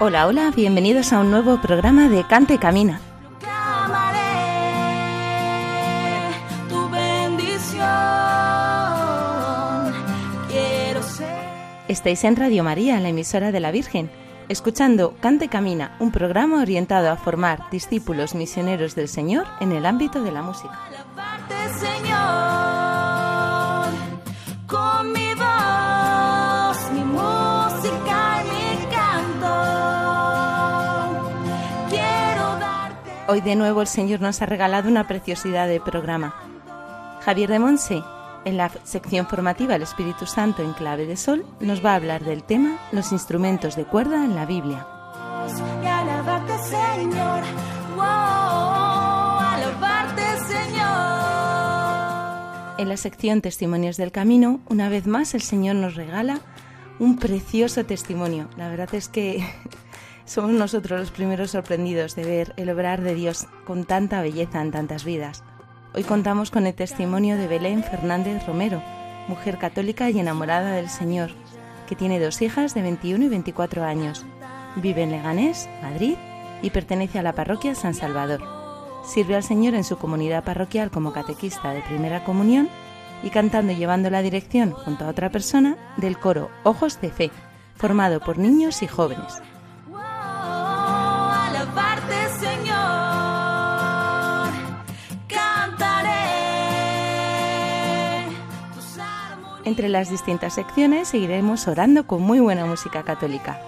[0.00, 3.00] Hola, hola, bienvenidos a un nuevo programa de Cante Camina.
[10.48, 11.26] Quiero ser.
[11.88, 14.10] Estáis en Radio María, la emisora de la Virgen,
[14.48, 20.22] escuchando Cante Camina, un programa orientado a formar discípulos misioneros del Señor en el ámbito
[20.22, 20.78] de la música.
[33.32, 36.34] Hoy de nuevo el Señor nos ha regalado una preciosidad de programa.
[37.24, 38.02] Javier de Monse,
[38.44, 42.22] en la sección formativa El Espíritu Santo en clave de sol, nos va a hablar
[42.22, 44.86] del tema Los instrumentos de cuerda en la Biblia.
[52.76, 56.38] En la sección Testimonios del Camino, una vez más el Señor nos regala
[56.98, 58.50] un precioso testimonio.
[58.58, 59.42] La verdad es que
[60.24, 64.70] somos nosotros los primeros sorprendidos de ver el obrar de Dios con tanta belleza en
[64.70, 65.42] tantas vidas.
[65.94, 68.82] Hoy contamos con el testimonio de Belén Fernández Romero,
[69.28, 71.30] mujer católica y enamorada del Señor,
[71.86, 74.24] que tiene dos hijas de 21 y 24 años.
[74.76, 76.14] Vive en Leganés, Madrid,
[76.62, 78.40] y pertenece a la parroquia San Salvador.
[79.04, 82.68] Sirve al Señor en su comunidad parroquial como catequista de primera comunión
[83.22, 87.30] y cantando y llevando la dirección junto a otra persona del coro Ojos de Fe,
[87.74, 89.42] formado por niños y jóvenes.
[99.64, 103.60] Entre las distintas secciones seguiremos orando con muy buena música católica.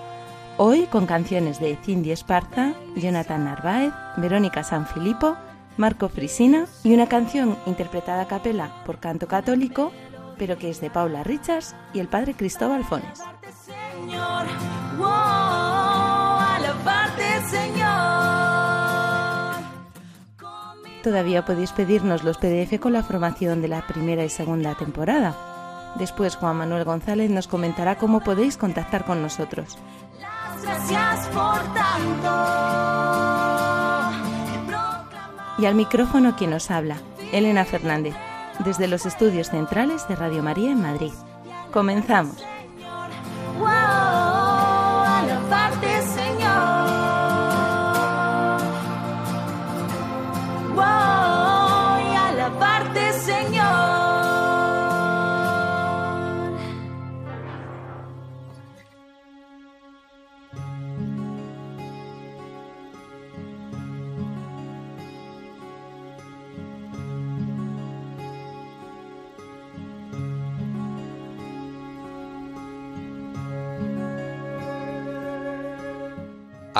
[0.56, 5.36] Hoy con canciones de Cindy Esparza, Jonathan Narváez, Verónica Sanfilippo,
[5.76, 9.92] Marco Frisina y una canción interpretada a capela por canto católico,
[10.36, 13.20] pero que es de Paula Richards y el padre Cristóbal Fones.
[14.04, 14.14] Mi
[21.04, 25.53] Todavía podéis pedirnos los PDF con la formación de la primera y segunda temporada.
[25.96, 29.78] Después Juan Manuel González nos comentará cómo podéis contactar con nosotros.
[30.20, 32.64] las gracias por tanto.
[35.58, 36.96] Y al micrófono quien nos habla,
[37.32, 38.14] Elena Fernández,
[38.64, 41.12] desde los estudios centrales de Radio María en Madrid.
[41.72, 42.44] Comenzamos.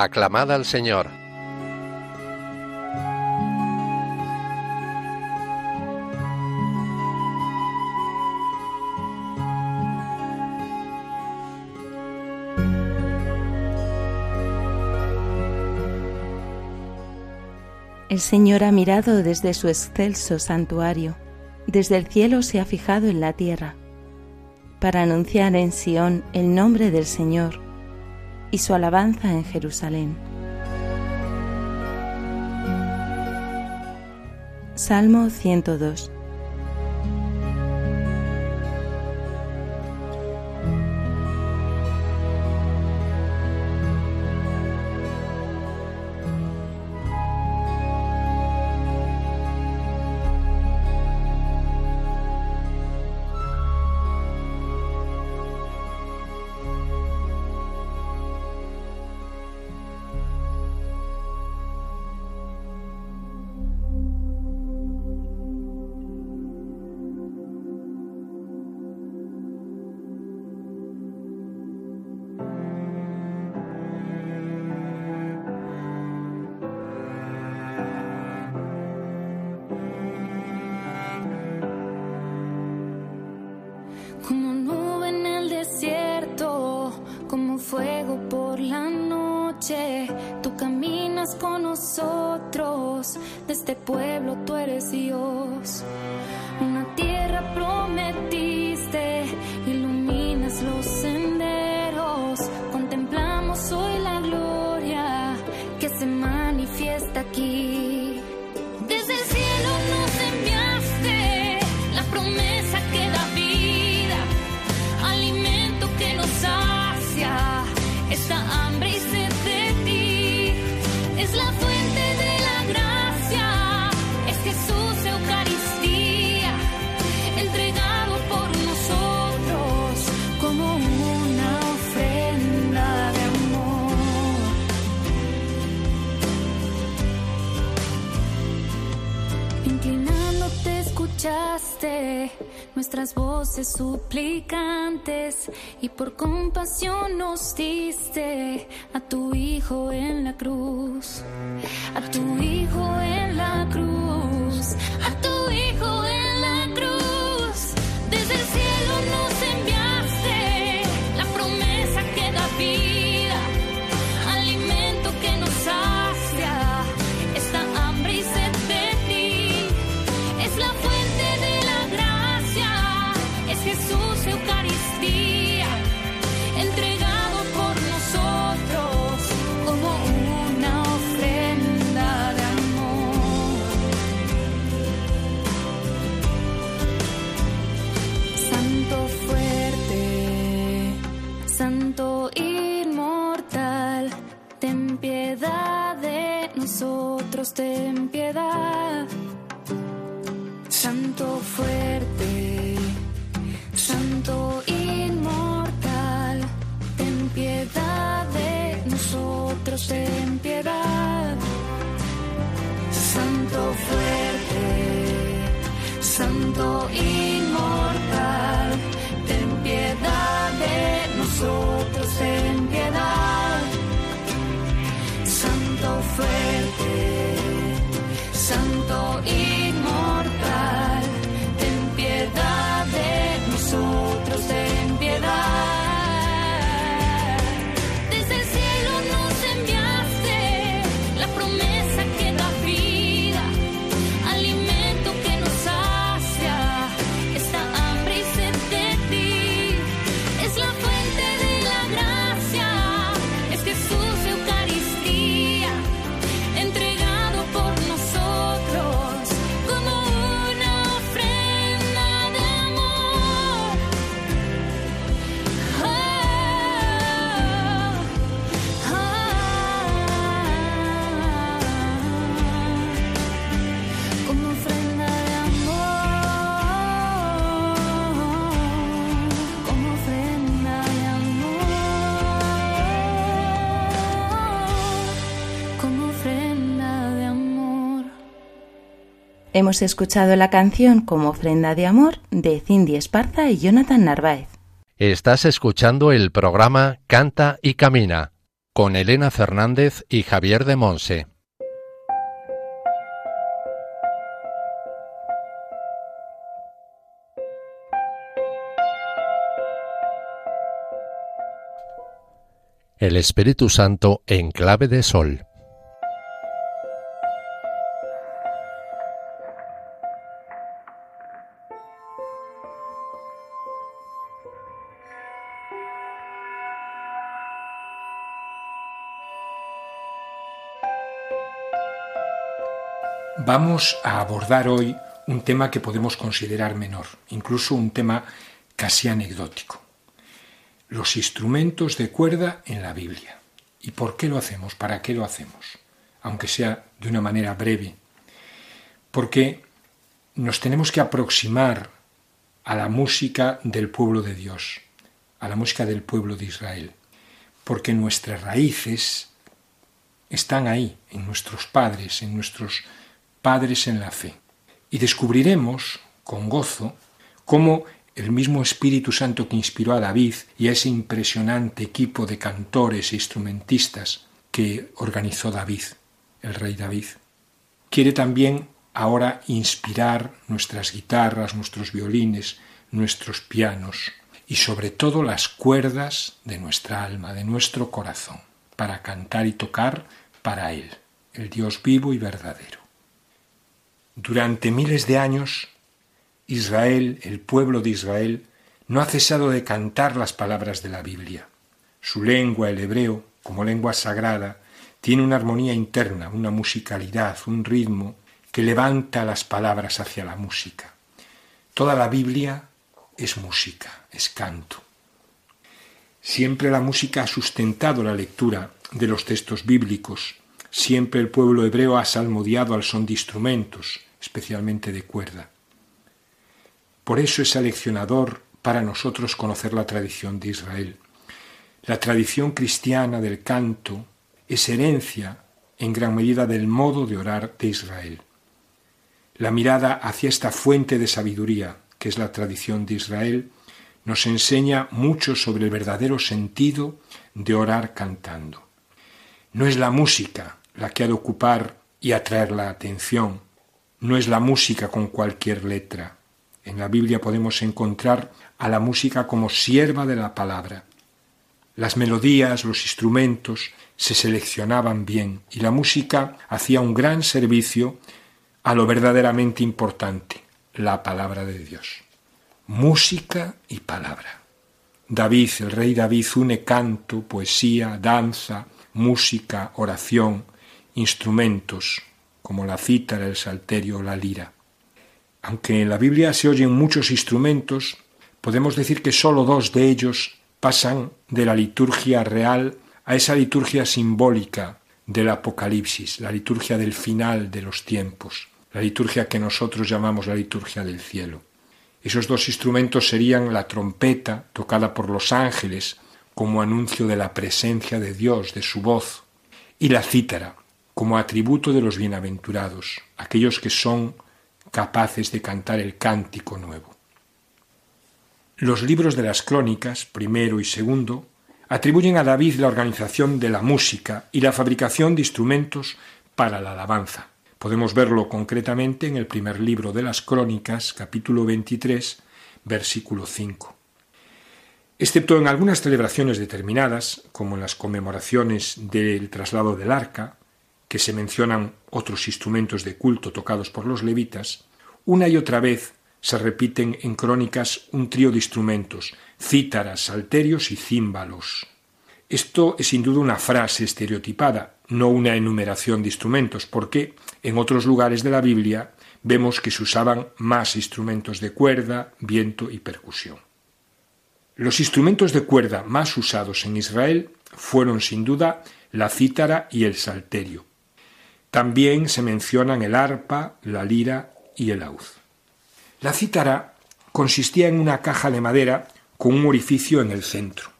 [0.05, 1.09] Aclamad al Señor.
[18.09, 21.15] El Señor ha mirado desde su excelso santuario,
[21.65, 23.73] desde el cielo se ha fijado en la tierra,
[24.79, 27.64] para anunciar en Sión el nombre del Señor
[28.51, 30.15] y su alabanza en Jerusalén.
[34.75, 36.11] Salmo 102
[93.67, 95.04] este pueblo tú eres Dios.
[143.75, 145.51] Suplicantes
[145.81, 148.44] y por compasión nos diste
[289.57, 294.49] Hemos escuchado la canción como ofrenda de amor de Cindy Esparza y Jonathan Narváez.
[294.97, 298.33] Estás escuchando el programa Canta y Camina
[298.73, 301.27] con Elena Fernández y Javier de Monse.
[312.97, 315.44] El Espíritu Santo en clave de sol.
[333.45, 334.95] Vamos a abordar hoy
[335.27, 338.25] un tema que podemos considerar menor, incluso un tema
[338.75, 339.83] casi anecdótico.
[340.89, 343.37] Los instrumentos de cuerda en la Biblia.
[343.81, 344.73] ¿Y por qué lo hacemos?
[344.73, 345.77] ¿Para qué lo hacemos?
[346.23, 347.93] Aunque sea de una manera breve.
[349.11, 349.63] Porque
[350.33, 351.91] nos tenemos que aproximar
[352.63, 354.81] a la música del pueblo de Dios,
[355.39, 356.93] a la música del pueblo de Israel.
[357.63, 359.29] Porque nuestras raíces
[360.31, 362.83] están ahí, en nuestros padres, en nuestros
[363.45, 364.33] padres en la fe.
[364.89, 366.95] Y descubriremos con gozo
[367.45, 367.83] cómo
[368.15, 373.11] el mismo Espíritu Santo que inspiró a David y a ese impresionante equipo de cantores
[373.11, 375.83] e instrumentistas que organizó David,
[376.41, 377.05] el rey David,
[377.91, 382.57] quiere también ahora inspirar nuestras guitarras, nuestros violines,
[382.89, 384.11] nuestros pianos
[384.47, 388.39] y sobre todo las cuerdas de nuestra alma, de nuestro corazón,
[388.75, 390.07] para cantar y tocar
[390.41, 390.89] para Él,
[391.33, 392.84] el Dios vivo y verdadero.
[394.15, 395.67] Durante miles de años,
[396.47, 398.45] Israel, el pueblo de Israel,
[398.87, 401.47] no ha cesado de cantar las palabras de la Biblia.
[402.01, 404.57] Su lengua, el hebreo, como lengua sagrada,
[405.01, 408.15] tiene una armonía interna, una musicalidad, un ritmo
[408.51, 410.93] que levanta las palabras hacia la música.
[411.73, 412.63] Toda la Biblia
[413.17, 414.81] es música, es canto.
[416.21, 420.35] Siempre la música ha sustentado la lectura de los textos bíblicos.
[420.77, 425.49] Siempre el pueblo hebreo ha salmodiado al son de instrumentos, especialmente de cuerda.
[427.05, 430.97] Por eso es aleccionador para nosotros conocer la tradición de Israel.
[431.83, 434.05] La tradición cristiana del canto
[434.49, 435.45] es herencia
[435.77, 438.21] en gran medida del modo de orar de Israel.
[439.35, 443.49] La mirada hacia esta fuente de sabiduría, que es la tradición de Israel,
[444.03, 446.99] nos enseña mucho sobre el verdadero sentido
[447.33, 448.67] de orar cantando.
[449.53, 453.41] No es la música la que ha de ocupar y atraer la atención,
[453.99, 456.17] no es la música con cualquier letra.
[456.63, 460.85] En la Biblia podemos encontrar a la música como sierva de la palabra.
[461.75, 467.97] Las melodías, los instrumentos se seleccionaban bien y la música hacía un gran servicio
[468.63, 472.03] a lo verdaderamente importante, la palabra de Dios.
[472.67, 474.41] Música y palabra.
[475.07, 480.45] David, el rey David, une canto, poesía, danza, música, oración,
[480.95, 482.01] instrumentos,
[482.41, 484.53] como la cítara, el salterio o la lira.
[485.41, 487.97] Aunque en la Biblia se oyen muchos instrumentos,
[488.41, 493.85] podemos decir que sólo dos de ellos pasan de la liturgia real a esa liturgia
[493.85, 500.27] simbólica del Apocalipsis, la liturgia del final de los tiempos, la liturgia que nosotros llamamos
[500.27, 501.41] la liturgia del cielo.
[502.01, 505.97] Esos dos instrumentos serían la trompeta, tocada por los ángeles,
[506.33, 509.23] como anuncio de la presencia de Dios, de su voz,
[509.79, 510.55] y la cítara,
[510.95, 514.15] como atributo de los bienaventurados, aquellos que son
[514.71, 516.95] capaces de cantar el cántico nuevo.
[518.57, 521.27] Los libros de las crónicas, primero y segundo,
[521.67, 525.97] atribuyen a David la organización de la música y la fabricación de instrumentos
[526.33, 527.27] para la alabanza.
[527.59, 532.21] Podemos verlo concretamente en el primer libro de las Crónicas, capítulo 23,
[532.63, 533.75] versículo 5.
[534.97, 540.37] Excepto en algunas celebraciones determinadas, como en las conmemoraciones del traslado del arca,
[540.87, 544.65] que se mencionan otros instrumentos de culto tocados por los levitas,
[545.05, 550.75] una y otra vez se repiten en crónicas un trío de instrumentos, cítaras, salterios y
[550.75, 551.67] címbalos.
[552.27, 557.13] Esto es sin duda una frase estereotipada, no una enumeración de instrumentos, porque
[557.43, 562.71] en otros lugares de la Biblia vemos que se usaban más instrumentos de cuerda, viento
[562.71, 563.37] y percusión.
[564.55, 569.95] Los instrumentos de cuerda más usados en Israel fueron sin duda la cítara y el
[569.95, 570.65] salterio.
[571.55, 574.99] También se mencionan el arpa, la lira y el laúd.
[576.01, 576.73] La cítara
[577.13, 580.71] consistía en una caja de madera con un orificio en el centro,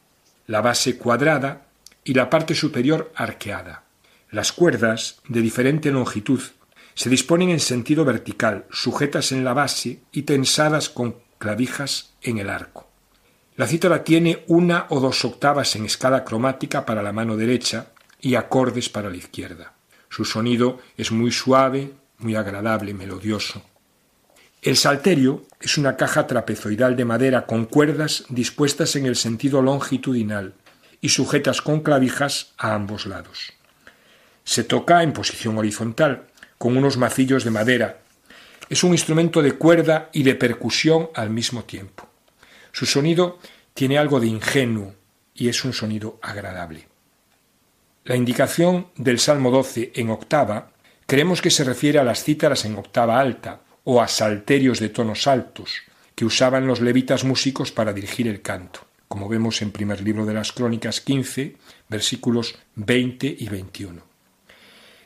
[0.48, 1.62] la base cuadrada
[2.04, 3.84] y la parte superior arqueada.
[4.32, 6.42] Las cuerdas, de diferente longitud,
[6.94, 12.50] se disponen en sentido vertical, sujetas en la base y tensadas con clavijas en el
[12.50, 12.90] arco.
[13.56, 18.36] La cítara tiene una o dos octavas en escala cromática para la mano derecha y
[18.36, 19.75] acordes para la izquierda.
[20.16, 23.62] Su sonido es muy suave, muy agradable, melodioso.
[24.62, 30.54] El salterio es una caja trapezoidal de madera con cuerdas dispuestas en el sentido longitudinal
[31.02, 33.52] y sujetas con clavijas a ambos lados.
[34.46, 38.00] Se toca en posición horizontal, con unos macillos de madera.
[38.70, 42.08] Es un instrumento de cuerda y de percusión al mismo tiempo.
[42.72, 43.38] Su sonido
[43.74, 44.96] tiene algo de ingenuo
[45.34, 46.95] y es un sonido agradable.
[48.08, 50.70] La indicación del Salmo 12 en octava
[51.08, 55.26] creemos que se refiere a las cítaras en octava alta o a salterios de tonos
[55.26, 55.82] altos
[56.14, 60.36] que usaban los levitas músicos para dirigir el canto, como vemos en primer libro de
[60.36, 61.58] las Crónicas 15,
[61.90, 64.04] versículos 20 y 21.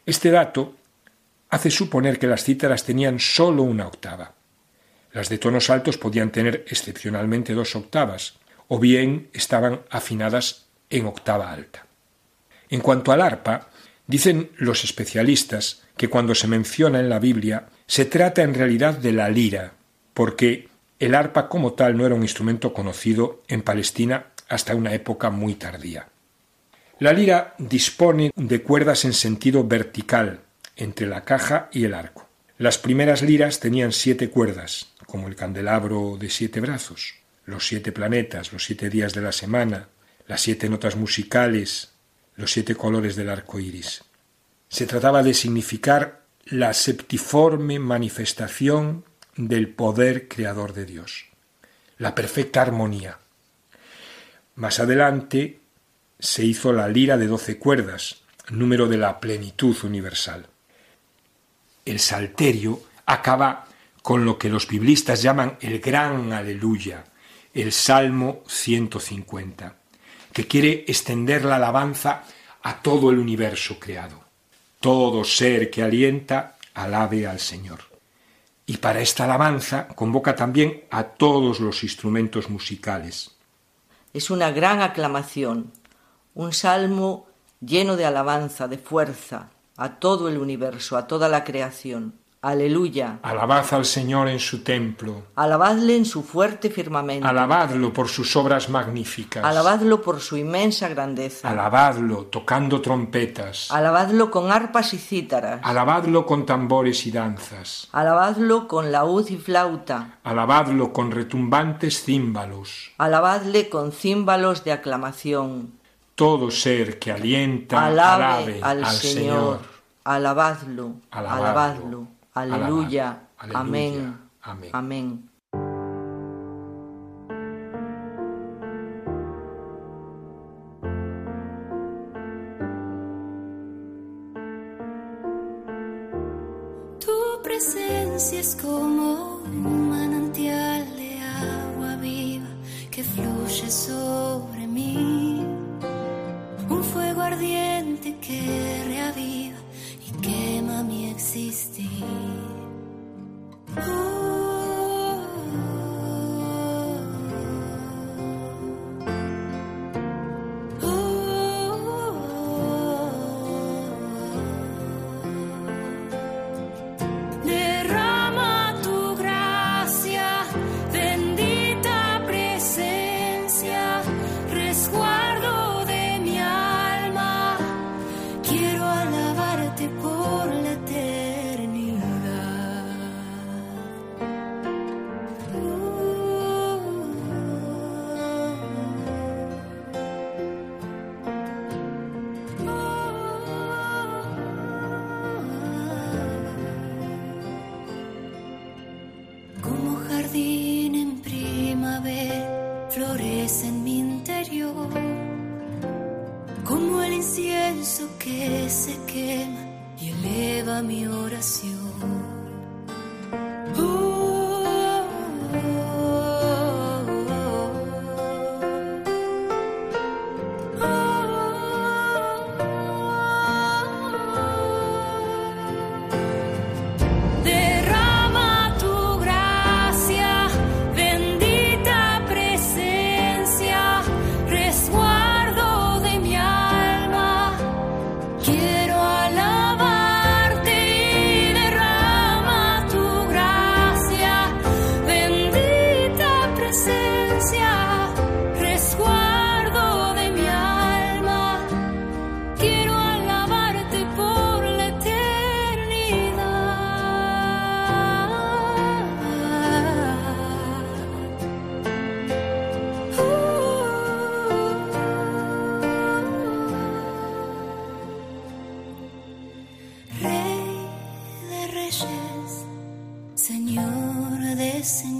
[0.06, 0.76] Este dato
[1.52, 4.34] hace suponer que las cítaras tenían sólo una octava.
[5.14, 11.50] Las de tonos altos podían tener excepcionalmente dos octavas, o bien estaban afinadas en octava
[11.50, 11.89] alta.
[12.70, 13.70] En cuanto al arpa,
[14.08, 19.12] dicen los especialistas que cuando se menciona en la Biblia se trata en realidad de
[19.12, 19.74] la lira,
[20.14, 25.30] porque el arpa como tal no era un instrumento conocido en Palestina hasta una época
[25.30, 26.08] muy tardía.
[27.00, 30.42] La lira dispone de cuerdas en sentido vertical
[30.76, 32.28] entre la caja y el arco.
[32.58, 37.16] Las primeras liras tenían siete cuerdas, como el candelabro de siete brazos.
[37.46, 39.88] los siete planetas, los siete días de la semana,
[40.28, 41.94] las siete notas musicales,
[42.40, 44.02] los siete colores del arco iris.
[44.70, 49.04] Se trataba de significar la septiforme manifestación
[49.36, 51.26] del poder creador de Dios,
[51.98, 53.20] la perfecta armonía.
[54.56, 55.60] Más adelante
[56.18, 60.48] se hizo la lira de doce cuerdas, número de la plenitud universal.
[61.84, 63.68] El salterio acaba
[64.02, 67.04] con lo que los biblistas llaman el gran aleluya,
[67.54, 69.79] el Salmo 150,
[70.40, 72.24] que quiere extender la alabanza
[72.64, 74.24] a todo el universo creado.
[74.80, 77.80] Todo ser que alienta, alabe al Señor.
[78.66, 83.32] Y para esta alabanza convoca también a todos los instrumentos musicales.
[84.14, 85.74] Es una gran aclamación,
[86.36, 87.28] un salmo
[87.60, 92.14] lleno de alabanza, de fuerza, a todo el universo, a toda la creación.
[92.42, 93.20] Aleluya.
[93.22, 95.24] Alabad al Señor en su templo.
[95.36, 97.28] Alabadle en su fuerte firmamento.
[97.28, 99.44] Alabadlo por sus obras magníficas.
[99.44, 101.50] Alabadlo por su inmensa grandeza.
[101.50, 103.70] Alabadlo tocando trompetas.
[103.72, 105.60] Alabadlo con arpas y cítaras.
[105.64, 107.90] Alabadlo con tambores y danzas.
[107.92, 110.20] Alabadlo con laúd y flauta.
[110.24, 112.92] Alabadlo con retumbantes címbalos.
[112.98, 115.74] Alabadle con címbalos de aclamación.
[116.16, 119.60] Todo ser que alienta, Alabe, alabe al, Señor.
[120.06, 120.94] Alabadlo.
[121.12, 121.46] Alabadlo.
[121.46, 122.19] Alabadlo.
[122.40, 123.20] Aleluya.
[123.54, 123.94] Amén.
[124.42, 124.72] Aleluya.
[124.74, 125.29] Amén.
[273.36, 275.19] Señor de señores,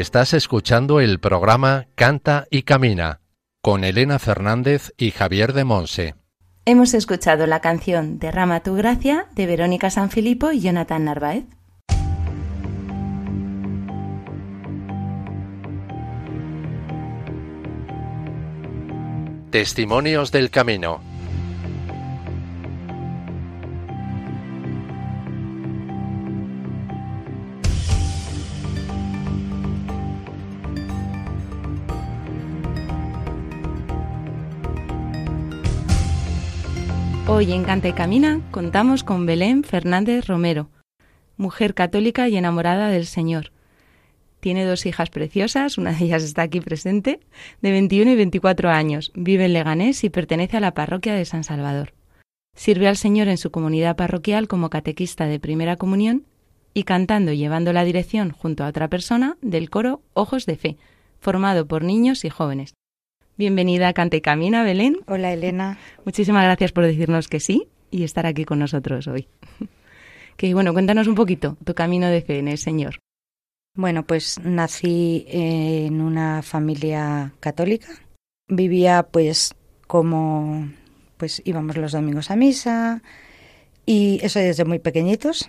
[0.00, 3.22] Estás escuchando el programa Canta y Camina
[3.62, 6.14] con Elena Fernández y Javier de Monse.
[6.66, 11.46] Hemos escuchado la canción Derrama tu gracia de Verónica Sanfilippo y Jonathan Narváez.
[19.50, 21.00] Testimonios del Camino.
[37.28, 40.70] Hoy en Canta y Camina contamos con Belén Fernández Romero,
[41.36, 43.50] mujer católica y enamorada del Señor.
[44.38, 47.18] Tiene dos hijas preciosas, una de ellas está aquí presente,
[47.62, 51.42] de 21 y 24 años, vive en Leganés y pertenece a la parroquia de San
[51.42, 51.94] Salvador.
[52.54, 56.26] Sirve al Señor en su comunidad parroquial como catequista de primera comunión
[56.74, 60.76] y cantando y llevando la dirección junto a otra persona del coro Ojos de Fe,
[61.18, 62.75] formado por niños y jóvenes.
[63.38, 64.96] Bienvenida a Canta y Camina, Belén.
[65.06, 65.78] Hola, Elena.
[66.06, 69.28] Muchísimas gracias por decirnos que sí y estar aquí con nosotros hoy.
[70.38, 72.98] Que bueno, cuéntanos un poquito tu camino de fe en el Señor.
[73.74, 77.88] Bueno, pues nací en una familia católica.
[78.46, 79.54] Vivía pues
[79.86, 80.68] como
[81.16, 83.02] pues íbamos los domingos a misa
[83.86, 85.48] y eso desde muy pequeñitos.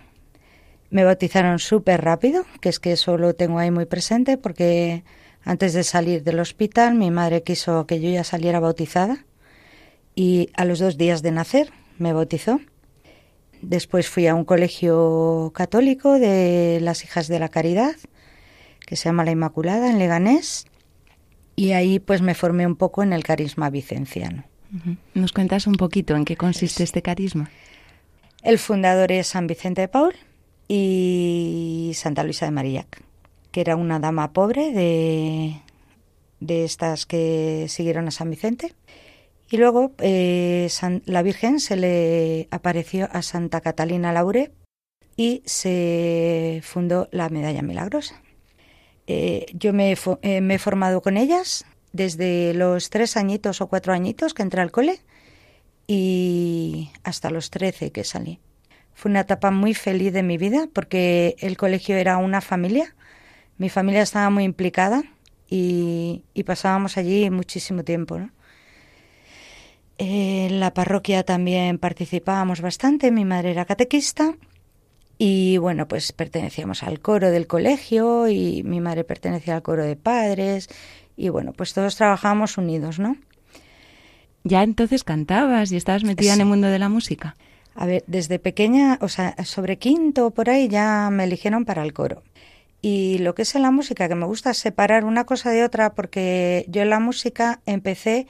[0.90, 5.04] Me bautizaron súper rápido, que es que eso lo tengo ahí muy presente porque
[5.48, 9.26] antes de salir del hospital mi madre quiso que yo ya saliera bautizada
[10.14, 12.60] y a los dos días de nacer me bautizó.
[13.62, 17.96] Después fui a un colegio católico de las Hijas de la Caridad,
[18.86, 20.66] que se llama La Inmaculada, en Leganés,
[21.56, 24.44] y ahí pues me formé un poco en el carisma vicenciano.
[25.14, 27.50] ¿Nos cuentas un poquito en qué consiste este carisma?
[28.44, 30.14] El fundador es San Vicente de Paul
[30.68, 33.02] y Santa Luisa de Marillac,
[33.52, 35.62] que era una dama pobre de,
[36.40, 38.74] de estas que siguieron a San Vicente.
[39.50, 40.68] Y luego eh,
[41.06, 44.52] la Virgen se le apareció a Santa Catalina Laure
[45.16, 48.22] y se fundó la Medalla Milagrosa.
[49.08, 53.94] Eh, yo me, eh, me, he formado con ellas desde los tres añitos o cuatro
[53.94, 55.00] añitos que entré al cole
[55.88, 58.42] y hasta los trece que salí.
[58.94, 62.96] Fue una etapa muy feliz de mi vida porque el colegio era una familia.
[63.58, 65.04] Mi familia estaba muy implicada
[65.50, 68.18] y, y pasábamos allí muchísimo tiempo.
[68.18, 68.32] ¿no?
[69.98, 74.36] En la parroquia también participábamos bastante, mi madre era catequista
[75.18, 79.96] y bueno, pues pertenecíamos al coro del colegio y mi madre pertenecía al coro de
[79.96, 80.70] padres
[81.16, 83.18] y bueno, pues todos trabajábamos unidos, ¿no?
[84.44, 86.36] Ya entonces cantabas y estabas metida sí.
[86.36, 87.36] en el mundo de la música.
[87.74, 91.94] A ver, desde pequeña, o sea, sobre quinto por ahí ya me eligieron para el
[91.94, 92.22] coro.
[92.82, 95.96] Y lo que es en la música, que me gusta separar una cosa de otra,
[95.96, 98.28] porque yo en la música empecé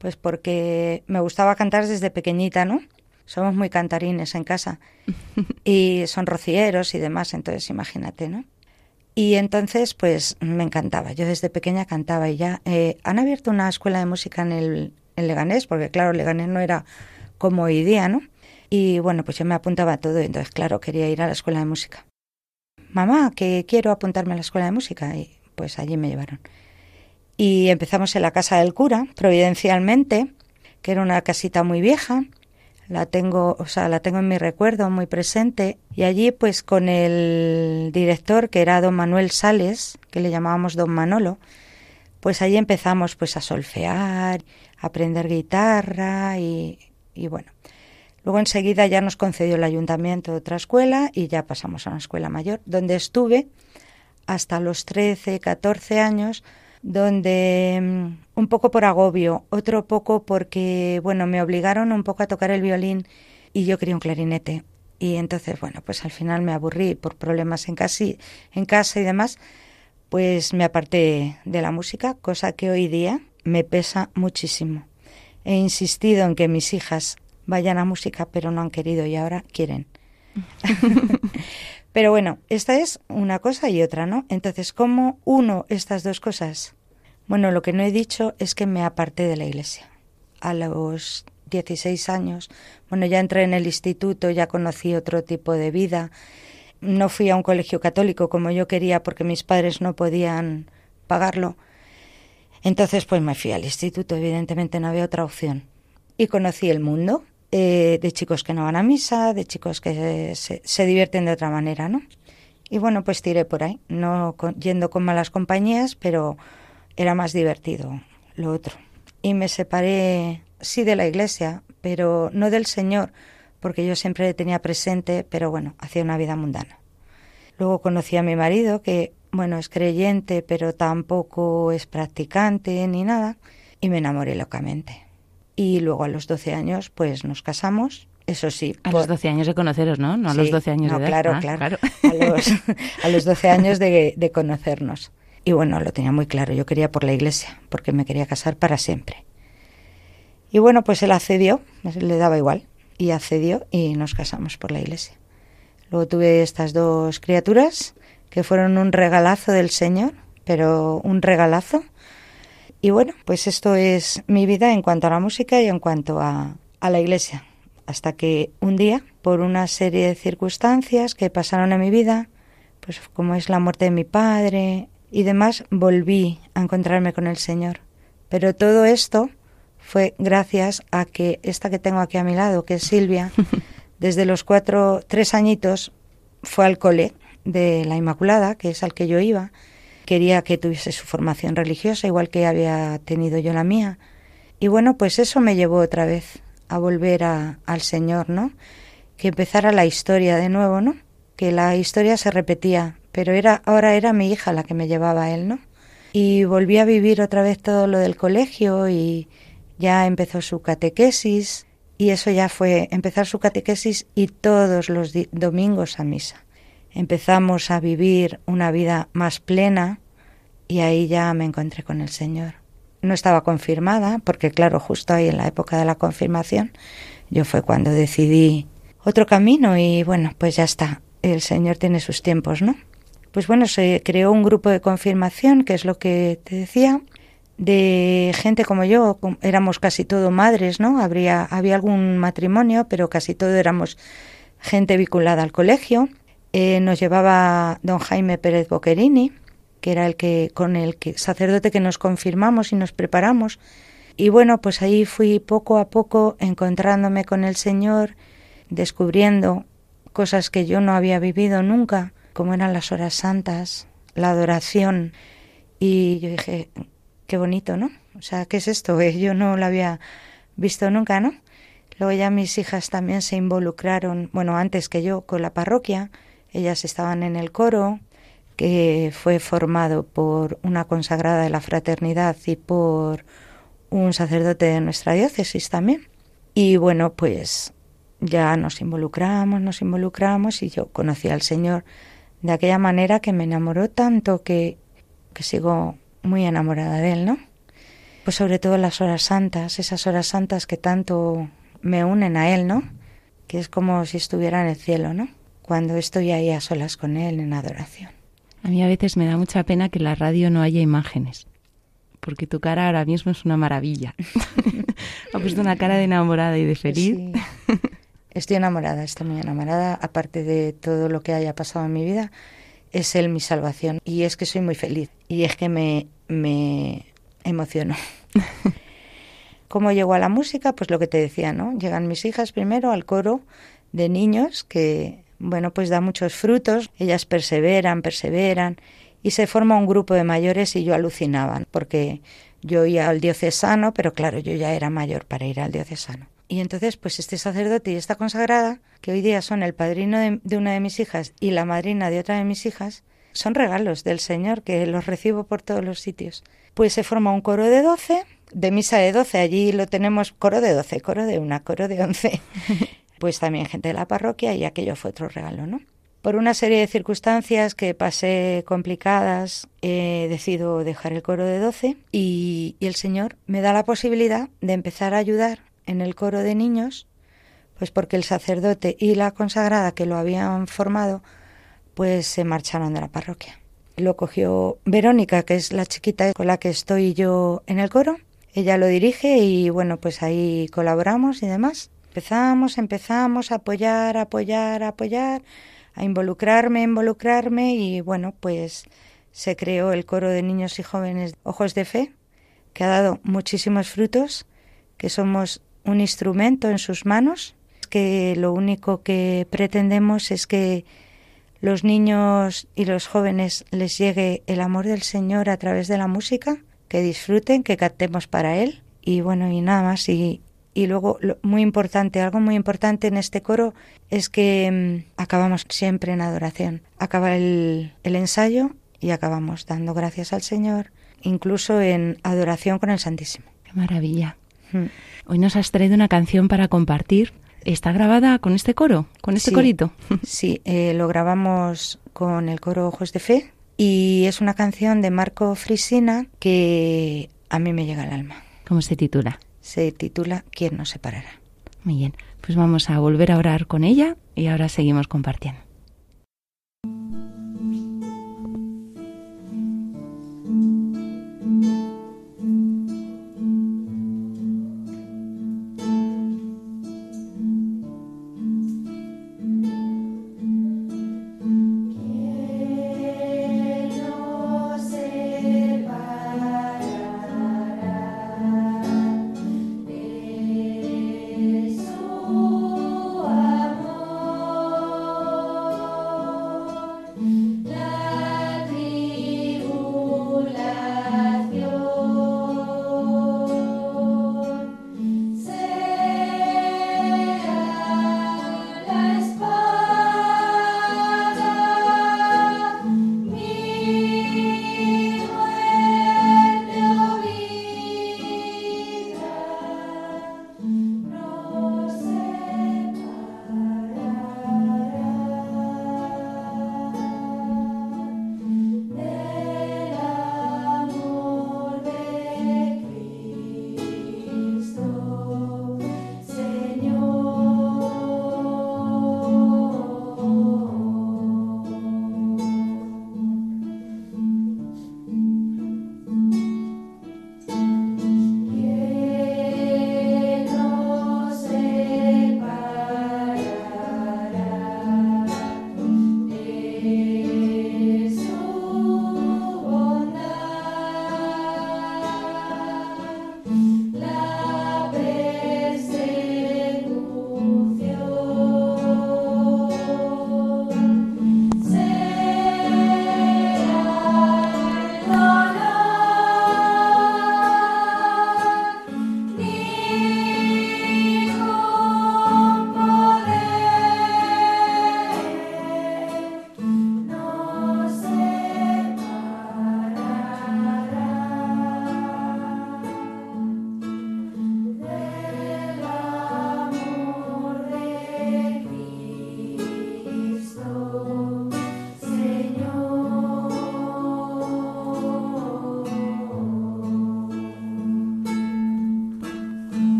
[0.00, 2.80] pues porque me gustaba cantar desde pequeñita, ¿no?
[3.26, 4.80] Somos muy cantarines en casa
[5.64, 8.44] y son rocieros y demás, entonces imagínate, ¿no?
[9.14, 11.12] Y entonces, pues me encantaba.
[11.12, 14.92] Yo desde pequeña cantaba y ya eh, han abierto una escuela de música en el
[15.16, 16.86] en Leganés, porque claro, Leganés no era
[17.36, 18.22] como hoy día, ¿no?
[18.70, 21.58] Y bueno, pues yo me apuntaba a todo, entonces claro, quería ir a la escuela
[21.58, 22.06] de música.
[22.92, 26.40] Mamá, que quiero apuntarme a la escuela de música, y pues allí me llevaron
[27.40, 30.30] y empezamos en la casa del cura, providencialmente,
[30.82, 32.24] que era una casita muy vieja.
[32.86, 36.90] La tengo, o sea, la tengo en mi recuerdo muy presente y allí pues con
[36.90, 41.38] el director que era don Manuel Sales, que le llamábamos don Manolo,
[42.20, 44.42] pues allí empezamos pues a solfear,
[44.78, 46.78] a aprender guitarra y,
[47.14, 47.50] y bueno.
[48.24, 52.28] Luego enseguida ya nos concedió el ayuntamiento otra escuela y ya pasamos a una escuela
[52.28, 53.48] mayor, donde estuve
[54.26, 56.44] hasta los 13, 14 años,
[56.82, 62.50] donde un poco por agobio, otro poco porque, bueno, me obligaron un poco a tocar
[62.50, 63.06] el violín
[63.52, 64.64] y yo quería un clarinete.
[64.98, 68.18] Y entonces, bueno, pues al final me aburrí por problemas en, casi,
[68.52, 69.38] en casa y demás,
[70.10, 74.86] pues me aparté de la música, cosa que hoy día me pesa muchísimo.
[75.44, 77.16] He insistido en que mis hijas
[77.50, 79.86] vayan a música, pero no han querido y ahora quieren.
[81.92, 84.24] Pero bueno, esta es una cosa y otra, ¿no?
[84.28, 86.74] Entonces, ¿cómo uno estas dos cosas?
[87.26, 89.90] Bueno, lo que no he dicho es que me aparté de la iglesia.
[90.40, 92.48] A los 16 años,
[92.88, 96.12] bueno, ya entré en el instituto, ya conocí otro tipo de vida.
[96.80, 100.70] No fui a un colegio católico como yo quería porque mis padres no podían
[101.08, 101.56] pagarlo.
[102.62, 105.64] Entonces, pues me fui al instituto, evidentemente no había otra opción.
[106.16, 110.34] Y conocí el mundo, eh, de chicos que no van a misa, de chicos que
[110.36, 112.02] se, divierten de otra manera, ¿no?
[112.68, 116.36] Y bueno, pues tiré por ahí, no yendo con malas compañías, pero
[116.96, 118.00] era más divertido
[118.36, 118.76] lo otro.
[119.22, 123.12] Y me separé, sí, de la iglesia, pero no del Señor,
[123.58, 126.78] porque yo siempre tenía presente, pero bueno, hacía una vida mundana.
[127.58, 133.38] Luego conocí a mi marido, que, bueno, es creyente, pero tampoco es practicante ni nada,
[133.80, 135.09] y me enamoré locamente.
[135.60, 138.76] Y luego a los 12 años, pues nos casamos eso sí.
[138.82, 140.16] A los 12 años de conoceros, ¿no?
[140.16, 141.08] No a los 12 años de edad.
[141.08, 141.78] Claro, Ah, claro.
[142.02, 142.48] A, los,
[143.04, 145.12] a los 12 años de, de conocernos.
[145.44, 146.54] Y bueno, lo tenía muy claro.
[146.54, 149.24] Yo quería por la iglesia, porque me quería casar para siempre.
[150.50, 151.60] Y bueno, pues él accedió,
[151.98, 155.14] le daba igual, y accedió y nos casamos por la iglesia.
[155.90, 157.94] Luego tuve estas dos criaturas
[158.30, 161.84] que fueron un regalazo del Señor, pero un regalazo.
[162.80, 166.20] Y bueno, pues esto es mi vida en cuanto a la música y en cuanto
[166.20, 167.44] a, a la iglesia
[167.90, 172.28] hasta que un día, por una serie de circunstancias que pasaron en mi vida,
[172.78, 177.36] pues como es la muerte de mi padre y demás, volví a encontrarme con el
[177.36, 177.80] Señor.
[178.28, 179.28] Pero todo esto
[179.78, 183.32] fue gracias a que esta que tengo aquí a mi lado, que es Silvia,
[183.98, 185.92] desde los cuatro, tres añitos,
[186.44, 187.12] fue al cole
[187.44, 189.50] de la Inmaculada, que es al que yo iba.
[190.10, 194.00] Quería que tuviese su formación religiosa, igual que había tenido yo la mía.
[194.58, 198.50] Y bueno, pues eso me llevó otra vez a volver a, al Señor, ¿no?
[199.16, 200.96] Que empezara la historia de nuevo, ¿no?
[201.36, 205.26] Que la historia se repetía, pero era ahora era mi hija la que me llevaba
[205.26, 205.60] a él, ¿no?
[206.12, 209.28] Y volví a vivir otra vez todo lo del colegio y
[209.78, 211.66] ya empezó su catequesis
[211.98, 216.44] y eso ya fue empezar su catequesis y todos los domingos a misa.
[216.92, 220.00] Empezamos a vivir una vida más plena
[220.68, 222.60] y ahí ya me encontré con el Señor
[223.02, 226.72] no estaba confirmada, porque claro, justo ahí en la época de la confirmación,
[227.30, 228.66] yo fue cuando decidí
[229.04, 232.76] otro camino y bueno, pues ya está, el Señor tiene sus tiempos, ¿no?
[233.32, 237.00] Pues bueno, se creó un grupo de confirmación, que es lo que te decía,
[237.56, 241.00] de gente como yo, éramos casi todo madres, ¿no?
[241.00, 243.98] Habría, había algún matrimonio, pero casi todo éramos
[244.58, 246.08] gente vinculada al colegio.
[246.52, 249.32] Eh, nos llevaba don Jaime Pérez Boquerini,
[249.80, 253.60] que era el que con el que sacerdote que nos confirmamos y nos preparamos.
[254.16, 258.16] Y bueno, pues ahí fui poco a poco encontrándome con el Señor,
[258.68, 259.64] descubriendo
[260.12, 265.12] cosas que yo no había vivido nunca, como eran las horas santas, la adoración.
[265.78, 266.70] Y yo dije,
[267.26, 267.90] qué bonito, ¿no?
[268.18, 269.00] O sea, ¿qué es esto?
[269.00, 270.00] Yo no lo había
[270.56, 271.32] visto nunca, ¿no?
[271.98, 276.10] Luego ya mis hijas también se involucraron, bueno, antes que yo, con la parroquia.
[276.52, 278.00] Ellas estaban en el coro,
[278.56, 283.24] que fue formado por una consagrada de la fraternidad y por
[283.88, 286.08] un sacerdote de nuestra diócesis también.
[286.54, 287.72] Y bueno, pues
[288.20, 291.84] ya nos involucramos, nos involucramos y yo conocí al Señor
[292.42, 294.78] de aquella manera que me enamoró tanto que,
[295.32, 297.38] que sigo muy enamorada de Él, ¿no?
[298.24, 301.48] Pues sobre todo las horas santas, esas horas santas que tanto
[301.80, 302.82] me unen a Él, ¿no?
[303.46, 305.28] Que es como si estuviera en el cielo, ¿no?
[305.70, 308.10] Cuando estoy ahí a solas con Él en adoración.
[308.64, 311.46] A mí a veces me da mucha pena que en la radio no haya imágenes,
[312.18, 314.16] porque tu cara ahora mismo es una maravilla.
[315.32, 317.16] ha puesto una cara de enamorada y de feliz.
[317.16, 317.32] Sí.
[318.32, 322.32] Estoy enamorada, estoy muy enamorada, aparte de todo lo que haya pasado en mi vida,
[322.90, 324.00] es Él mi salvación.
[324.04, 327.06] Y es que soy muy feliz, y es que me, me
[327.44, 327.94] emociono.
[329.68, 330.72] ¿Cómo llego a la música?
[330.72, 331.78] Pues lo que te decía, ¿no?
[331.78, 333.42] Llegan mis hijas primero al coro
[333.92, 338.76] de niños que bueno, pues da muchos frutos, ellas perseveran, perseveran,
[339.22, 342.20] y se forma un grupo de mayores y yo alucinaban, porque
[342.62, 346.28] yo iba al diocesano, pero claro, yo ya era mayor para ir al diocesano.
[346.46, 350.40] Y entonces, pues este sacerdote y esta consagrada, que hoy día son el padrino de,
[350.42, 354.04] de una de mis hijas y la madrina de otra de mis hijas, son regalos
[354.04, 356.44] del Señor que los recibo por todos los sitios.
[356.74, 360.60] Pues se forma un coro de doce, de misa de doce, allí lo tenemos coro
[360.60, 362.40] de doce, coro de una, coro de once
[363.20, 365.80] pues también gente de la parroquia y aquello fue otro regalo, ¿no?
[366.22, 371.98] Por una serie de circunstancias que pasé complicadas, he decidido dejar el coro de 12
[372.12, 376.40] y, y, el Señor me da la posibilidad de empezar a ayudar en el coro
[376.40, 377.06] de niños,
[377.78, 381.22] pues porque el sacerdote y la consagrada que lo habían formado,
[381.92, 383.60] pues se marcharon de la parroquia.
[383.96, 388.16] Lo cogió Verónica, que es la chiquita con la que estoy yo en el coro.
[388.54, 391.90] Ella lo dirige y bueno, pues ahí colaboramos y demás.
[392.10, 395.42] Empezamos, empezamos a apoyar, apoyar, apoyar,
[395.94, 398.86] a involucrarme, involucrarme y bueno, pues
[399.30, 402.12] se creó el coro de niños y jóvenes Ojos de Fe,
[402.72, 404.44] que ha dado muchísimos frutos,
[404.96, 407.54] que somos un instrumento en sus manos,
[407.90, 410.84] que lo único que pretendemos es que
[411.60, 416.08] los niños y los jóvenes les llegue el amor del Señor a través de la
[416.08, 418.82] música, que disfruten, que cantemos para Él.
[419.00, 420.08] Y bueno, y nada más.
[420.08, 423.74] Y, y luego, muy importante, algo muy importante en este coro
[424.08, 426.82] es que mm, acabamos siempre en adoración.
[426.98, 432.98] Acaba el, el ensayo y acabamos dando gracias al Señor, incluso en adoración con el
[432.98, 433.46] Santísimo.
[433.64, 434.36] Qué maravilla.
[434.72, 434.86] Hmm.
[435.26, 437.32] Hoy nos has traído una canción para compartir.
[437.64, 439.92] ¿Está grabada con este coro, con este corito?
[440.22, 445.10] Sí, eh, lo grabamos con el coro Ojos de Fe y es una canción de
[445.10, 448.36] Marco Frisina que a mí me llega al alma.
[448.66, 449.40] ¿Cómo se titula?
[449.70, 451.30] Se titula ¿Quién nos separará?
[451.84, 455.60] Muy bien, pues vamos a volver a orar con ella y ahora seguimos compartiendo.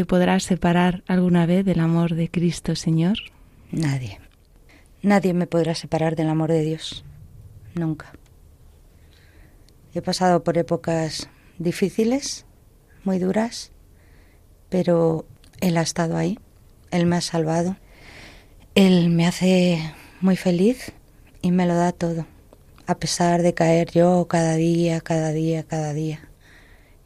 [0.00, 3.18] Te podrá separar alguna vez del amor de Cristo Señor?
[3.70, 4.18] Nadie.
[5.02, 7.04] Nadie me podrá separar del amor de Dios.
[7.74, 8.10] Nunca.
[9.92, 11.28] He pasado por épocas
[11.58, 12.46] difíciles,
[13.04, 13.72] muy duras,
[14.70, 15.26] pero
[15.60, 16.38] Él ha estado ahí,
[16.90, 17.76] Él me ha salvado,
[18.74, 19.82] Él me hace
[20.22, 20.94] muy feliz
[21.42, 22.24] y me lo da todo,
[22.86, 26.30] a pesar de caer yo cada día, cada día, cada día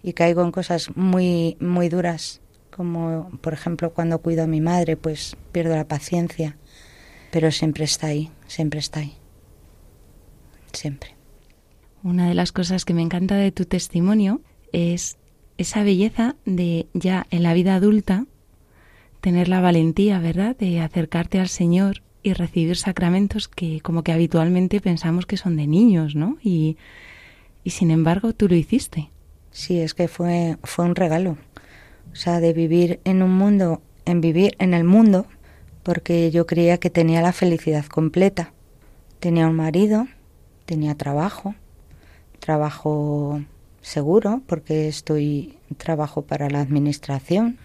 [0.05, 2.42] y caigo en cosas muy, muy duras,
[2.75, 6.57] como por ejemplo cuando cuido a mi madre, pues pierdo la paciencia,
[7.31, 9.14] pero siempre está ahí, siempre está ahí,
[10.72, 11.14] siempre.
[12.03, 14.41] Una de las cosas que me encanta de tu testimonio
[14.72, 15.16] es
[15.57, 18.27] esa belleza de ya en la vida adulta
[19.20, 24.81] tener la valentía, ¿verdad?, de acercarte al Señor y recibir sacramentos que como que habitualmente
[24.81, 26.37] pensamos que son de niños, ¿no?
[26.43, 26.77] Y,
[27.62, 29.11] y sin embargo tú lo hiciste.
[29.51, 31.39] Sí, es que fue, fue un regalo.
[32.12, 35.26] O sea, de vivir en un mundo, en vivir en el mundo,
[35.82, 38.52] porque yo creía que tenía la felicidad completa.
[39.20, 40.07] Tenía un marido,
[40.64, 41.55] tenía trabajo,
[42.40, 43.40] trabajo
[43.80, 47.59] seguro, porque estoy trabajo para la administración.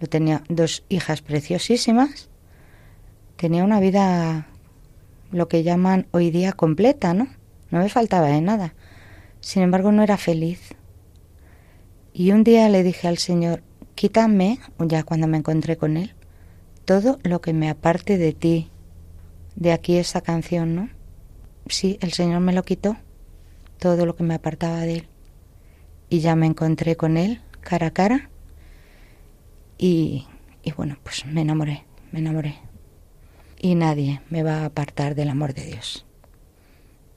[0.00, 2.28] Yo tenía dos hijas preciosísimas.
[3.36, 4.46] Tenía una vida,
[5.30, 7.28] lo que llaman hoy día completa, ¿no?
[7.70, 8.74] No me faltaba de nada.
[9.40, 10.74] Sin embargo, no era feliz.
[12.12, 13.62] Y un día le dije al Señor,
[14.00, 16.14] quítame, ya cuando me encontré con Él,
[16.86, 18.70] todo lo que me aparte de ti.
[19.56, 20.88] De aquí esa canción, ¿no?
[21.66, 22.96] Sí, el Señor me lo quitó,
[23.78, 25.08] todo lo que me apartaba de Él.
[26.08, 28.30] Y ya me encontré con Él cara a cara.
[29.76, 30.26] Y,
[30.62, 32.54] y bueno, pues me enamoré, me enamoré.
[33.58, 36.06] Y nadie me va a apartar del amor de Dios.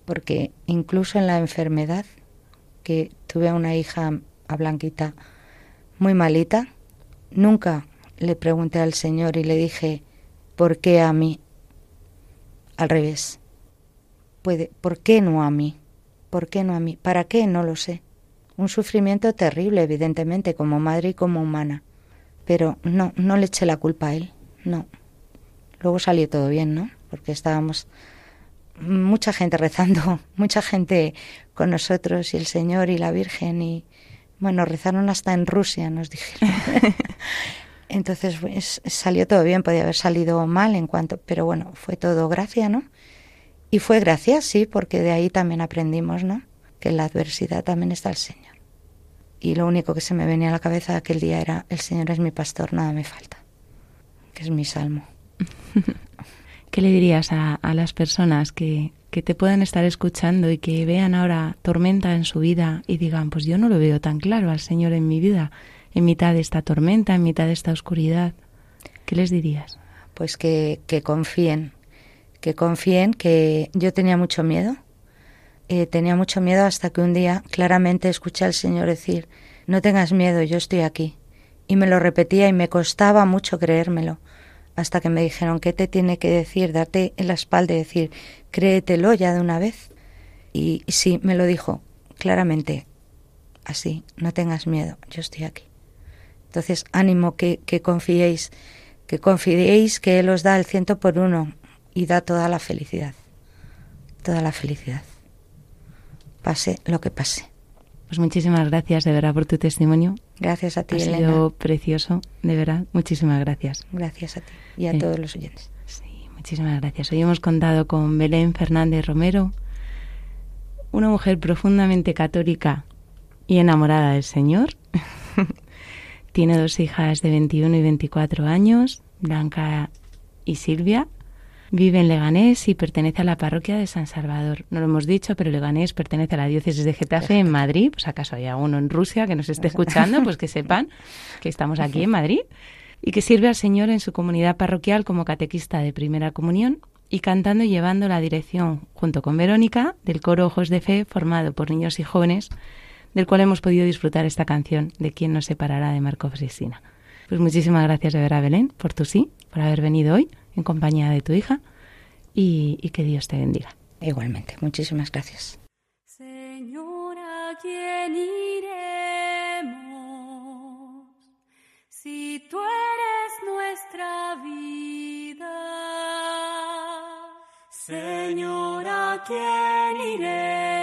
[0.03, 2.05] Porque incluso en la enfermedad,
[2.83, 4.19] que tuve a una hija
[4.49, 5.15] a Blanquita
[5.97, 6.72] muy malita,
[7.35, 10.03] nunca le pregunté al Señor y le dije,
[10.55, 11.39] ¿por qué a mí?
[12.77, 13.39] Al revés.
[14.41, 15.79] Puede, ¿por qué no a mí?
[16.29, 16.97] ¿Por qué no a mí?
[17.01, 17.47] ¿Para qué?
[17.47, 18.01] No lo sé.
[18.57, 21.83] Un sufrimiento terrible, evidentemente, como madre y como humana.
[22.45, 24.87] Pero no, no le eché la culpa a él, no.
[25.79, 26.89] Luego salió todo bien, ¿no?
[27.09, 27.87] Porque estábamos
[28.79, 31.13] mucha gente rezando, mucha gente
[31.53, 33.85] con nosotros y el Señor y la Virgen y
[34.39, 36.53] bueno, rezaron hasta en Rusia, nos dijeron.
[37.89, 42.27] Entonces pues, salió todo bien, podía haber salido mal en cuanto, pero bueno, fue todo
[42.29, 42.83] gracia, ¿no?
[43.69, 46.41] Y fue gracia, sí, porque de ahí también aprendimos, ¿no?
[46.79, 48.53] Que en la adversidad también está el Señor.
[49.39, 52.09] Y lo único que se me venía a la cabeza aquel día era, el Señor
[52.11, 53.37] es mi pastor, nada me falta,
[54.33, 55.05] que es mi salmo.
[56.71, 60.87] ¿Qué le dirías a, a las personas que, que te puedan estar escuchando y que
[60.87, 64.49] vean ahora tormenta en su vida y digan, pues yo no lo veo tan claro
[64.49, 65.51] al Señor en mi vida,
[65.93, 68.33] en mitad de esta tormenta, en mitad de esta oscuridad?
[69.05, 69.79] ¿Qué les dirías?
[70.13, 71.73] Pues que, confíen,
[72.39, 74.75] que confíen que yo tenía mucho miedo,
[75.69, 79.27] eh, tenía mucho miedo hasta que un día claramente escuché al Señor decir,
[79.65, 81.17] no tengas miedo, yo estoy aquí.
[81.67, 84.19] Y me lo repetía y me costaba mucho creérmelo
[84.75, 86.73] hasta que me dijeron, ¿qué te tiene que decir?
[86.73, 88.11] Darte en la espalda y decir,
[88.51, 89.91] créetelo ya de una vez.
[90.51, 91.81] Y, sí, me lo dijo
[92.17, 92.87] claramente,
[93.65, 95.63] así, no tengas miedo, yo estoy aquí.
[96.53, 98.51] Entonces, ánimo que, que confiéis,
[99.07, 101.51] que confiéis que Él os da el ciento por uno
[101.95, 103.15] y da toda la felicidad,
[104.21, 105.01] toda la felicidad,
[106.43, 107.49] pase lo que pase.
[108.07, 110.13] Pues muchísimas gracias de verdad por tu testimonio.
[110.39, 111.17] Gracias a ti, ha Elena.
[111.17, 112.85] sido precioso, de verdad.
[112.93, 113.87] Muchísimas gracias.
[113.91, 115.71] Gracias a ti y a todos los oyentes.
[115.87, 117.11] Sí, muchísimas gracias.
[117.11, 119.53] Hoy hemos contado con Belén Fernández Romero,
[120.91, 122.85] una mujer profundamente católica
[123.47, 124.69] y enamorada del Señor.
[126.33, 129.91] Tiene dos hijas de 21 y 24 años, Blanca
[130.45, 131.07] y Silvia.
[131.69, 134.65] Vive en Leganés y pertenece a la parroquia de San Salvador.
[134.71, 137.91] No lo hemos dicho, pero Leganés pertenece a la diócesis de Getafe en Madrid.
[137.91, 140.89] Pues acaso hay alguno en Rusia que nos esté escuchando, pues que sepan
[141.39, 142.41] que estamos aquí en Madrid.
[142.99, 146.79] Y que sirve al Señor en su comunidad parroquial como catequista de primera comunión
[147.09, 151.53] y cantando y llevando la dirección, junto con Verónica, del coro Ojos de Fe, formado
[151.53, 152.49] por niños y jóvenes,
[153.13, 156.81] del cual hemos podido disfrutar esta canción de Quién nos separará de Marco Fresina.
[157.29, 161.09] Pues muchísimas gracias de verdad, Belén, por tu sí, por haber venido hoy en compañía
[161.09, 161.61] de tu hija
[162.33, 163.75] y, y que Dios te bendiga.
[164.01, 165.59] Igualmente, muchísimas gracias.
[166.05, 168.83] Señor, ¿a quién iremos?
[171.89, 175.73] Si tú eres nuestra vida.
[177.69, 180.82] Señor, ¿a quién iremos?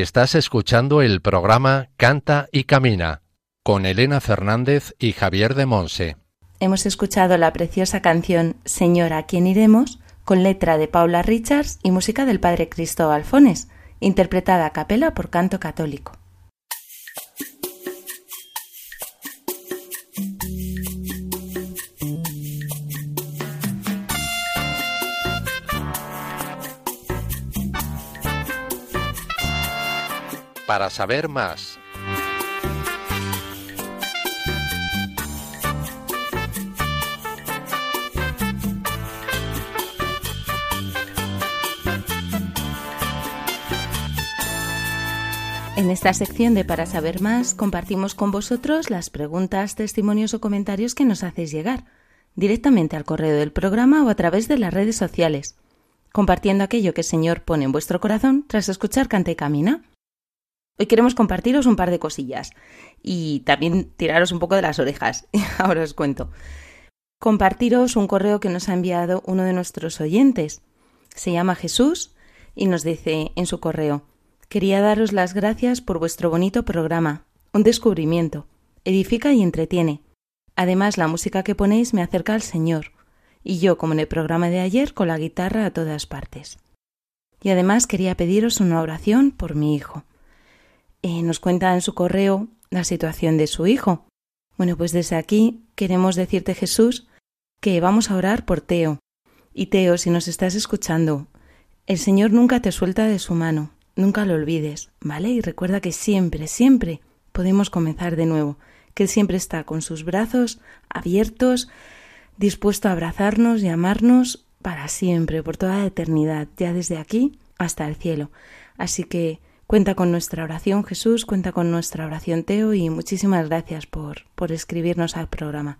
[0.00, 3.20] Estás escuchando el programa Canta y Camina
[3.62, 6.16] con Elena Fernández y Javier de Monse.
[6.60, 10.00] Hemos escuchado la preciosa canción Señor, ¿a quién iremos?
[10.24, 13.68] con letra de Paula Richards y música del padre Cristóbal Fones,
[14.00, 16.12] interpretada a capela por canto católico.
[30.72, 31.78] Para saber más
[45.76, 50.94] En esta sección de Para saber más compartimos con vosotros las preguntas, testimonios o comentarios
[50.94, 51.84] que nos hacéis llegar,
[52.34, 55.54] directamente al correo del programa o a través de las redes sociales,
[56.12, 59.82] compartiendo aquello que el Señor pone en vuestro corazón tras escuchar Canta y Camina.
[60.82, 62.50] Hoy queremos compartiros un par de cosillas
[63.04, 65.28] y también tiraros un poco de las orejas.
[65.58, 66.28] Ahora os cuento.
[67.20, 70.60] Compartiros un correo que nos ha enviado uno de nuestros oyentes.
[71.14, 72.16] Se llama Jesús
[72.56, 74.02] y nos dice en su correo
[74.48, 77.26] Quería daros las gracias por vuestro bonito programa.
[77.52, 78.48] un descubrimiento,
[78.84, 80.02] edifica y entretiene.
[80.56, 82.86] Además, la música que ponéis me acerca al Señor,
[83.44, 86.58] y yo, como en el programa de ayer, con la guitarra a todas partes.
[87.40, 90.02] Y además quería pediros una oración por mi hijo.
[91.02, 94.06] Eh, nos cuenta en su correo la situación de su hijo.
[94.56, 97.08] Bueno, pues desde aquí queremos decirte, Jesús,
[97.60, 99.00] que vamos a orar por Teo.
[99.52, 101.26] Y Teo, si nos estás escuchando,
[101.86, 105.30] el Señor nunca te suelta de su mano, nunca lo olvides, ¿vale?
[105.30, 107.00] Y recuerda que siempre, siempre
[107.32, 108.58] podemos comenzar de nuevo,
[108.94, 111.68] que Él siempre está con sus brazos abiertos,
[112.36, 117.88] dispuesto a abrazarnos y amarnos para siempre, por toda la eternidad, ya desde aquí hasta
[117.88, 118.30] el cielo.
[118.76, 119.40] Así que
[119.72, 124.52] cuenta con nuestra oración Jesús, cuenta con nuestra oración Teo y muchísimas gracias por, por
[124.52, 125.78] escribirnos al programa.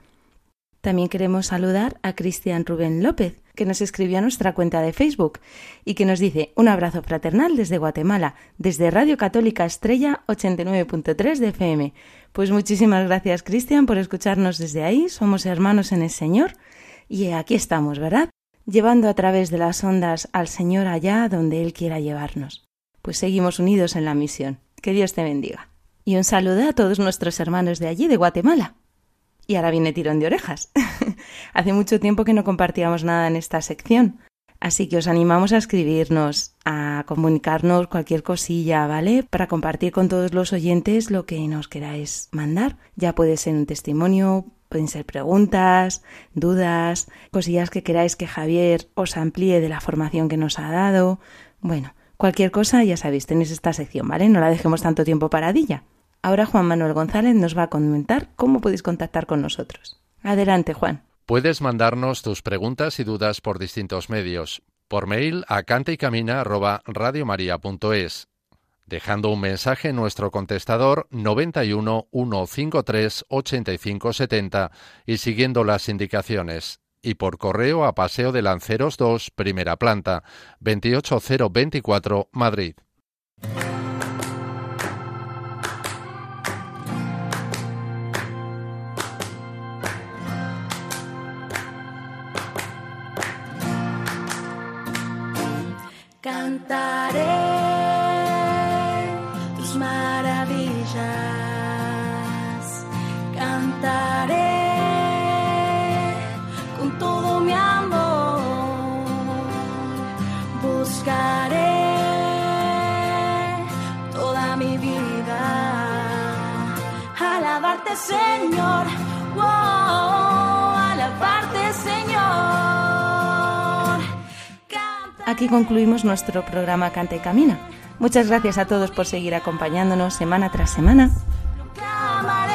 [0.80, 5.40] También queremos saludar a Cristian Rubén López, que nos escribió a nuestra cuenta de Facebook
[5.84, 11.49] y que nos dice un abrazo fraternal desde Guatemala, desde Radio Católica Estrella 89.3 de
[11.49, 11.93] FM.
[12.32, 15.11] Pues muchísimas gracias, Cristian, por escucharnos desde ahí.
[15.11, 16.53] Somos hermanos en el Señor
[17.11, 18.30] y aquí estamos, ¿verdad?
[18.64, 22.72] Llevando a través de las ondas al Señor allá donde Él quiera llevarnos.
[23.03, 24.59] Pues seguimos unidos en la misión.
[24.80, 25.68] Que Dios te bendiga.
[26.05, 28.74] Y un saludo a todos nuestros hermanos de allí, de Guatemala.
[29.46, 30.70] Y ahora viene tirón de orejas.
[31.53, 34.18] Hace mucho tiempo que no compartíamos nada en esta sección,
[34.61, 39.24] así que os animamos a escribirnos, a comunicarnos cualquier cosilla, ¿vale?
[39.28, 42.78] Para compartir con todos los oyentes lo que nos queráis mandar.
[42.94, 46.03] Ya puede ser un testimonio, pueden ser preguntas,
[46.34, 51.20] dudas, cosillas que queráis que Javier os amplíe de la formación que nos ha dado.
[51.61, 54.29] Bueno, cualquier cosa, ya sabéis, tenéis esta sección, ¿vale?
[54.29, 55.83] No la dejemos tanto tiempo paradilla.
[56.23, 60.01] Ahora Juan Manuel González nos va a comentar cómo podéis contactar con nosotros.
[60.23, 61.03] Adelante, Juan.
[61.27, 64.62] Puedes mandarnos tus preguntas y dudas por distintos medios.
[64.87, 68.29] Por mail a cantaycamina@radiomaria.es,
[68.87, 74.70] dejando un mensaje en nuestro contestador 91 153 85 70
[75.07, 76.82] y siguiendo las indicaciones.
[77.03, 80.22] Y por correo a Paseo de Lanceros 2, primera planta,
[80.61, 82.76] 28024, Madrid.
[96.20, 97.26] Cantaré
[99.57, 100.96] tus maravillas,
[103.34, 104.41] cantaré
[117.93, 118.86] alabarte Señor,
[119.34, 119.43] wow,
[120.93, 122.20] alabarte Señor.
[125.26, 127.59] Aquí concluimos nuestro programa Canta y Camina.
[127.99, 131.11] Muchas gracias a todos por seguir acompañándonos semana tras semana.
[131.74, 132.53] Clamaré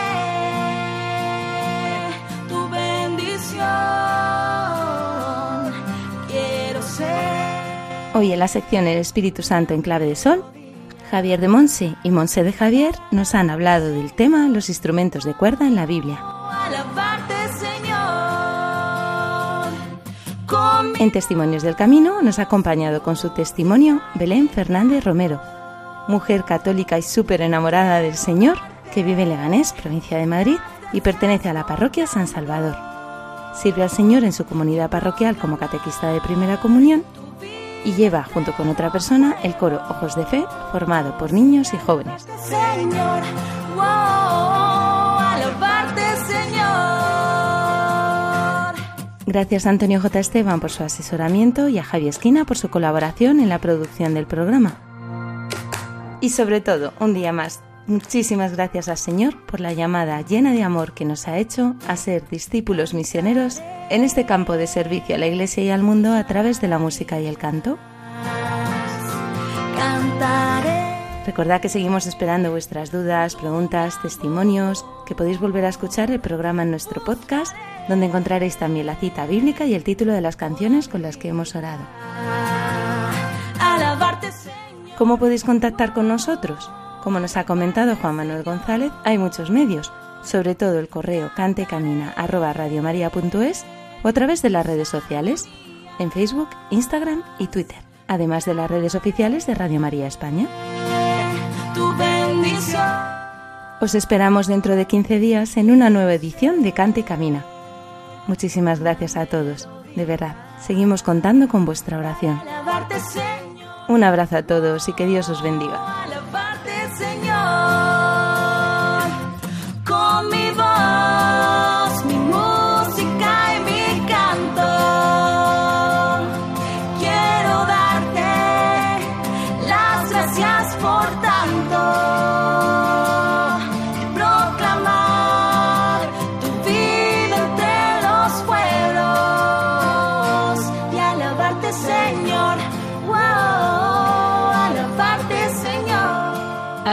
[2.50, 3.62] tu bendición.
[6.28, 8.16] Quiero ser.
[8.16, 10.44] Hoy en la sección El Espíritu Santo en clave de sol,
[11.10, 15.34] Javier de Monse y Monse de Javier nos han hablado del tema los instrumentos de
[15.34, 16.20] cuerda en la Biblia.
[21.00, 25.42] En Testimonios del Camino nos ha acompañado con su testimonio Belén Fernández Romero,
[26.08, 28.58] mujer católica y súper enamorada del Señor
[28.94, 30.58] que vive en Leganés, provincia de Madrid,
[30.94, 32.76] y pertenece a la parroquia San Salvador.
[33.54, 37.04] Sirve al Señor en su comunidad parroquial como catequista de primera comunión
[37.86, 41.78] y lleva, junto con otra persona, el coro Ojos de Fe, formado por niños y
[41.78, 42.28] jóvenes.
[42.44, 43.24] Señor.
[43.76, 43.84] Wow,
[45.20, 46.58] alabarte, Señor.
[49.26, 50.20] Gracias a Antonio J.
[50.20, 54.26] Esteban por su asesoramiento y a Javi Esquina por su colaboración en la producción del
[54.26, 54.78] programa.
[56.22, 60.64] Y sobre todo, un día más, muchísimas gracias al Señor por la llamada llena de
[60.64, 65.18] amor que nos ha hecho a ser discípulos misioneros en este campo de servicio a
[65.18, 67.78] la Iglesia y al mundo a través de la música y el canto.
[71.26, 76.64] Recordad que seguimos esperando vuestras dudas, preguntas, testimonios, que podéis volver a escuchar el programa
[76.64, 77.54] en nuestro podcast,
[77.90, 81.28] donde encontraréis también la cita bíblica y el título de las canciones con las que
[81.28, 81.84] hemos orado.
[84.98, 86.72] ¿Cómo podéis contactar con nosotros?
[87.08, 89.94] Como nos ha comentado Juan Manuel González, hay muchos medios,
[90.24, 93.64] sobre todo el correo cantecamina@radiomaria.es
[94.04, 95.48] o a través de las redes sociales,
[96.00, 97.78] en Facebook, Instagram y Twitter,
[98.10, 100.50] además de las redes oficiales de Radio María España.
[103.80, 107.46] Os esperamos dentro de 15 días en una nueva edición de Cante y Camina.
[108.28, 110.36] Muchísimas gracias a todos, de verdad.
[110.60, 112.42] Seguimos contando con vuestra oración.
[113.88, 116.17] Un abrazo a todos y que Dios os bendiga.